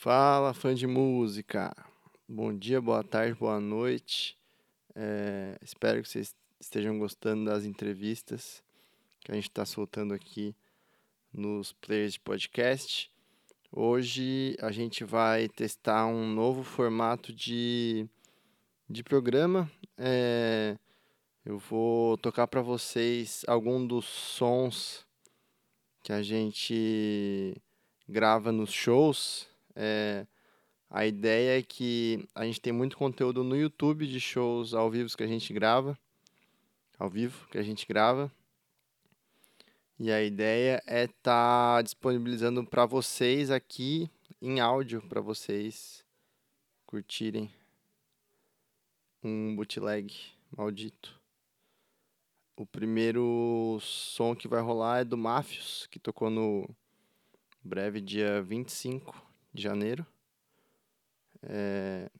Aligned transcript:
Fala, 0.00 0.54
fã 0.54 0.76
de 0.76 0.86
música! 0.86 1.74
Bom 2.28 2.56
dia, 2.56 2.80
boa 2.80 3.02
tarde, 3.02 3.34
boa 3.34 3.58
noite. 3.58 4.38
É, 4.94 5.58
espero 5.60 6.00
que 6.00 6.08
vocês 6.08 6.36
estejam 6.60 7.00
gostando 7.00 7.46
das 7.46 7.64
entrevistas 7.64 8.62
que 9.18 9.32
a 9.32 9.34
gente 9.34 9.48
está 9.48 9.66
soltando 9.66 10.14
aqui 10.14 10.54
nos 11.32 11.72
players 11.72 12.12
de 12.12 12.20
podcast. 12.20 13.10
Hoje 13.72 14.56
a 14.60 14.70
gente 14.70 15.02
vai 15.02 15.48
testar 15.48 16.06
um 16.06 16.32
novo 16.32 16.62
formato 16.62 17.32
de, 17.32 18.06
de 18.88 19.02
programa. 19.02 19.68
É, 19.96 20.78
eu 21.44 21.58
vou 21.58 22.16
tocar 22.18 22.46
para 22.46 22.62
vocês 22.62 23.44
algum 23.48 23.84
dos 23.84 24.04
sons 24.04 25.04
que 26.04 26.12
a 26.12 26.22
gente 26.22 27.60
grava 28.08 28.52
nos 28.52 28.70
shows. 28.72 29.57
É, 29.80 30.26
a 30.90 31.06
ideia 31.06 31.60
é 31.60 31.62
que 31.62 32.28
a 32.34 32.44
gente 32.44 32.60
tem 32.60 32.72
muito 32.72 32.96
conteúdo 32.96 33.44
no 33.44 33.56
YouTube 33.56 34.08
de 34.08 34.18
shows 34.18 34.74
ao 34.74 34.90
vivo 34.90 35.16
que 35.16 35.22
a 35.22 35.26
gente 35.26 35.52
grava, 35.52 35.96
ao 36.98 37.08
vivo 37.08 37.46
que 37.48 37.56
a 37.56 37.62
gente 37.62 37.86
grava. 37.86 38.32
E 39.96 40.10
a 40.10 40.20
ideia 40.20 40.82
é 40.84 41.04
estar 41.04 41.76
tá 41.76 41.82
disponibilizando 41.82 42.64
para 42.64 42.86
vocês 42.86 43.52
aqui 43.52 44.10
em 44.42 44.58
áudio 44.58 45.00
para 45.02 45.20
vocês 45.20 46.04
curtirem 46.84 47.48
um 49.22 49.54
bootleg 49.54 50.12
maldito. 50.56 51.20
O 52.56 52.66
primeiro 52.66 53.78
som 53.80 54.34
que 54.34 54.48
vai 54.48 54.60
rolar 54.60 55.00
é 55.00 55.04
do 55.04 55.16
Mafios, 55.16 55.86
que 55.88 56.00
tocou 56.00 56.30
no 56.30 56.68
breve 57.62 58.00
dia 58.00 58.42
25 58.42 59.27
de 59.52 59.62
janeiro. 59.62 60.06
É, 61.42 62.10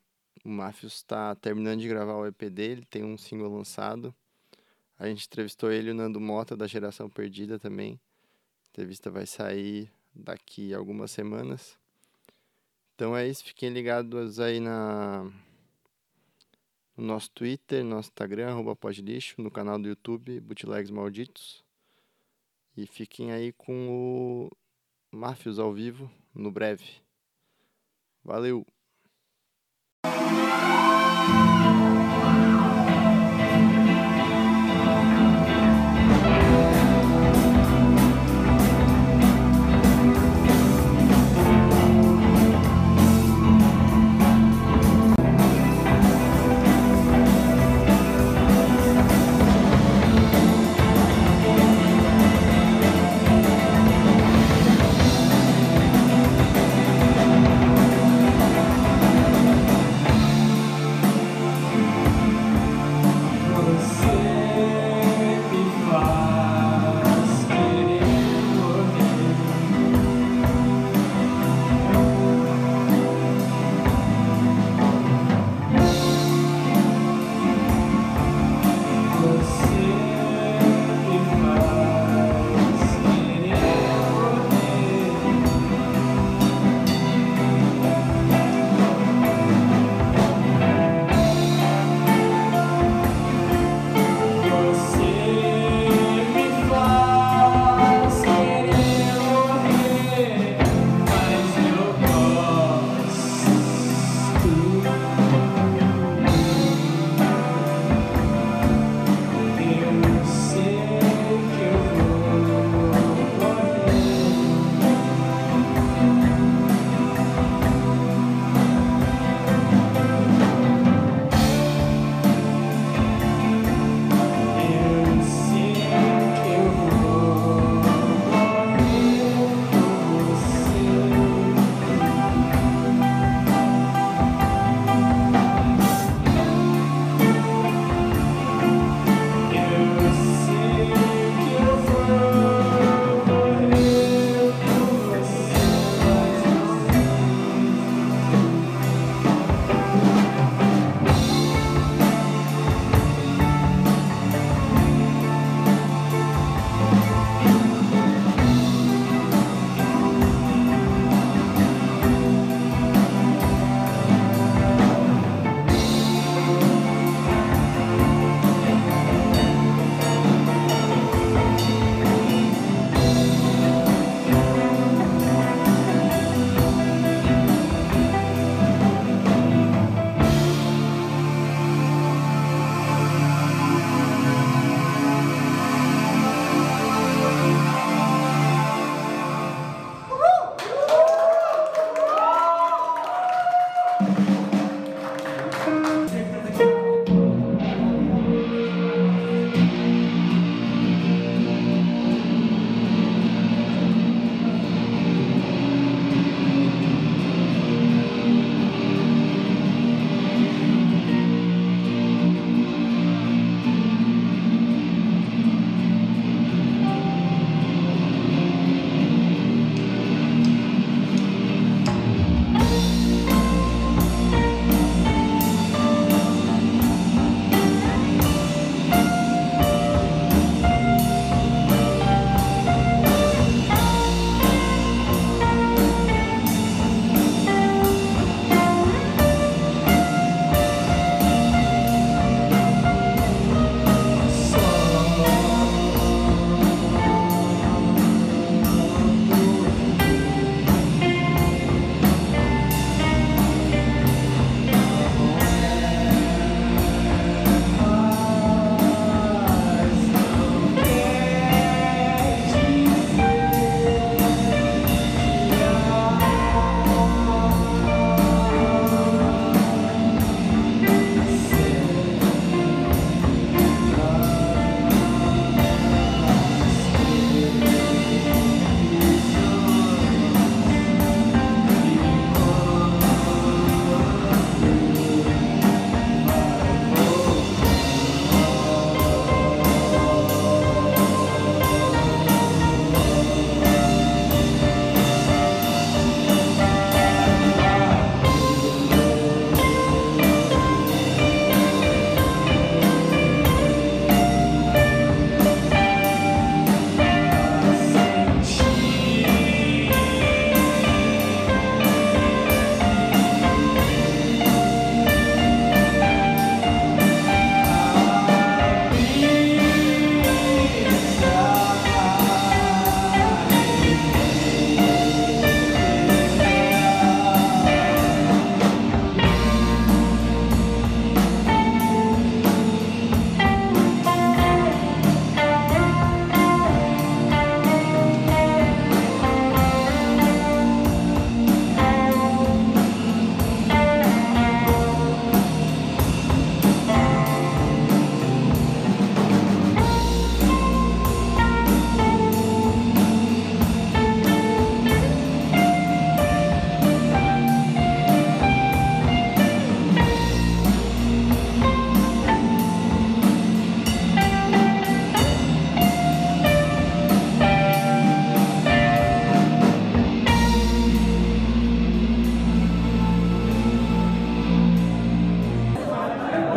o 0.45 0.49
Mafios 0.49 0.95
está 0.95 1.35
terminando 1.35 1.81
de 1.81 1.89
gravar 1.89 2.15
o 2.15 2.27
EP 2.27 2.45
dele, 2.45 2.87
tem 2.89 3.05
um 3.05 3.19
single 3.19 3.55
lançado. 3.55 4.15
A 4.99 5.07
gente 5.07 5.27
entrevistou 5.27 5.71
ele 5.71 5.91
o 5.91 5.95
Nando 5.95 6.21
Mota, 6.21 6.57
da 6.57 6.67
Geração 6.67 7.09
Perdida 7.09 7.59
também. 7.59 8.01
A 8.65 8.69
entrevista 8.71 9.11
vai 9.11 9.27
sair 9.27 9.91
daqui 10.15 10.75
algumas 10.75 11.11
semanas. 11.11 11.79
Então 12.95 13.17
é 13.17 13.29
isso, 13.29 13.45
fiquem 13.45 13.71
ligados 13.71 14.41
aí 14.41 14.59
na, 14.59 15.31
no 16.97 17.05
nosso 17.05 17.31
Twitter, 17.31 17.85
nosso 17.85 18.09
Instagram, 18.09 18.49
arroba 18.49 18.77
no 19.39 19.51
canal 19.53 19.79
do 19.79 19.89
YouTube, 19.89 20.41
Bootlegs 20.41 20.91
Malditos. 20.91 21.65
E 22.77 22.87
fiquem 22.87 23.31
aí 23.31 23.53
com 23.53 23.89
o 23.91 25.17
Mafios 25.17 25.59
ao 25.59 25.73
vivo, 25.73 26.11
no 26.35 26.51
breve. 26.51 27.08
Valeu! 28.25 28.65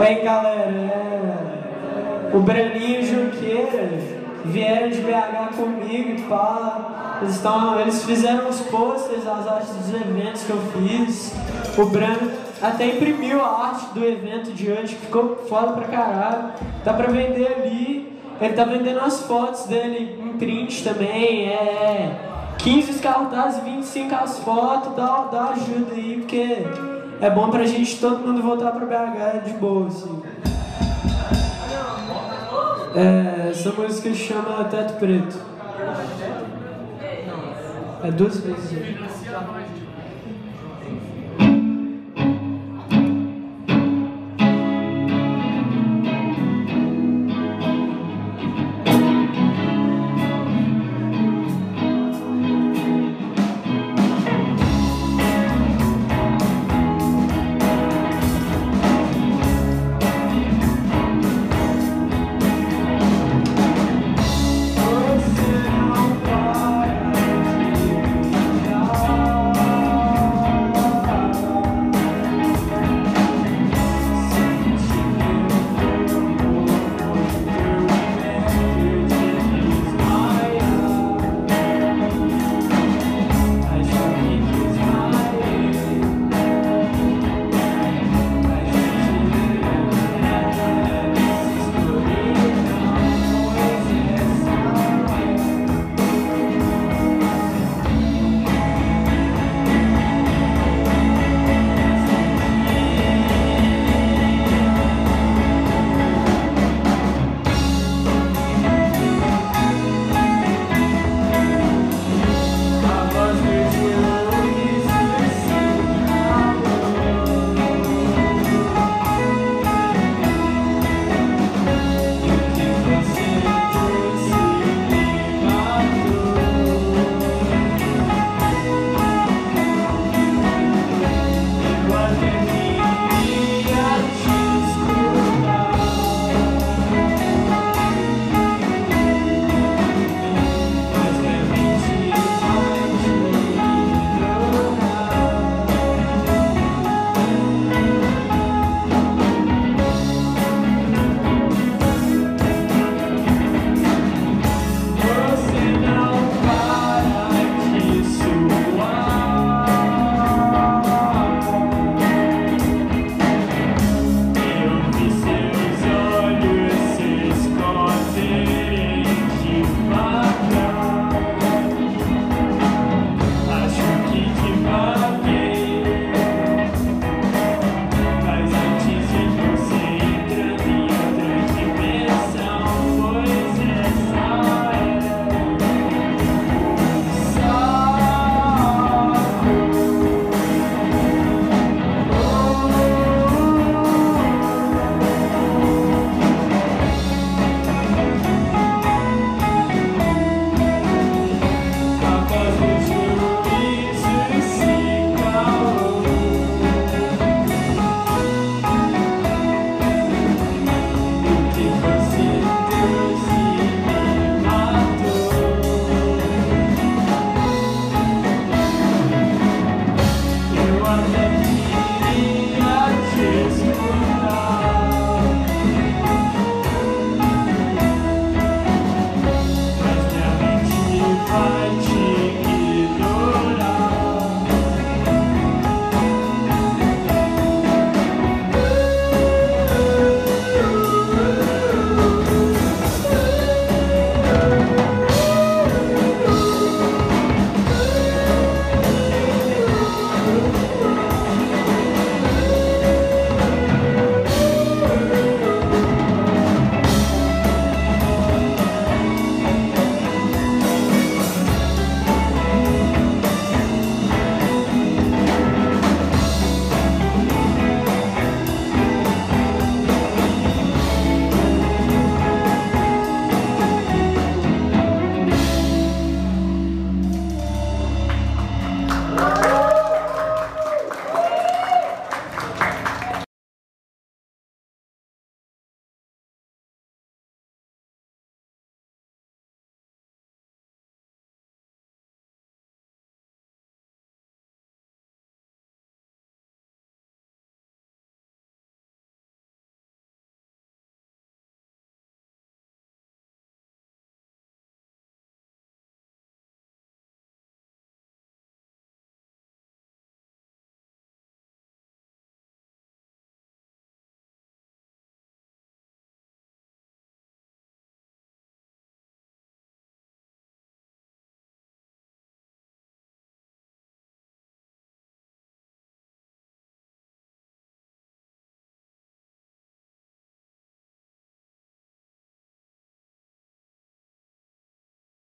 Aí 0.01 0.24
galera, 0.24 1.38
o 2.33 2.39
Braninho 2.39 3.01
e 3.01 3.03
o 3.03 3.06
Junqueira 3.06 4.00
vieram 4.45 4.89
de 4.89 5.00
BH 5.00 5.56
comigo 5.56 6.09
e 6.09 6.21
pá. 6.24 7.19
Eles, 7.21 7.39
tão, 7.39 7.80
eles 7.80 8.03
fizeram 8.03 8.50
os 8.50 8.62
posters, 8.62 9.27
as 9.27 9.48
artes 9.48 9.69
dos 9.69 9.94
eventos 9.94 10.42
que 10.42 10.50
eu 10.50 10.59
fiz. 10.74 11.36
O 11.77 11.86
Brano 11.86 12.31
até 12.59 12.88
imprimiu 12.88 13.45
a 13.45 13.68
arte 13.68 13.94
do 13.94 14.03
evento 14.03 14.51
de 14.51 14.71
hoje, 14.71 14.95
que 14.95 15.06
ficou 15.06 15.36
foda 15.48 15.74
pra 15.74 15.83
caralho. 15.83 16.45
Dá 16.83 16.94
pra 16.94 17.06
vender 17.06 17.45
ali. 17.57 18.12
Ele 18.42 18.53
tá 18.53 18.63
vendendo 18.63 19.01
as 19.01 19.21
fotos 19.27 19.65
dele 19.65 20.18
em 20.19 20.36
print 20.39 20.83
também. 20.83 21.45
É 21.50 22.19
15 22.57 22.89
os 22.89 23.01
cartazes, 23.01 23.63
25 23.63 24.15
as 24.15 24.39
fotos. 24.39 24.95
Dá, 24.95 25.27
dá 25.31 25.50
ajuda 25.50 25.94
aí, 25.94 26.18
porque 26.21 26.65
é 27.21 27.29
bom 27.29 27.50
pra 27.50 27.63
gente 27.65 28.00
todo 28.00 28.19
mundo 28.19 28.41
voltar 28.41 28.71
pra 28.71 28.85
BH 28.85 29.45
de 29.45 29.53
boa, 29.53 29.88
assim. 29.88 30.21
É, 32.95 33.50
essa 33.51 33.71
música 33.71 34.13
chama 34.13 34.63
Teto 34.65 34.95
Preto. 34.95 35.39
É 38.03 38.12
duas 38.12 38.39
vezes. 38.39 38.71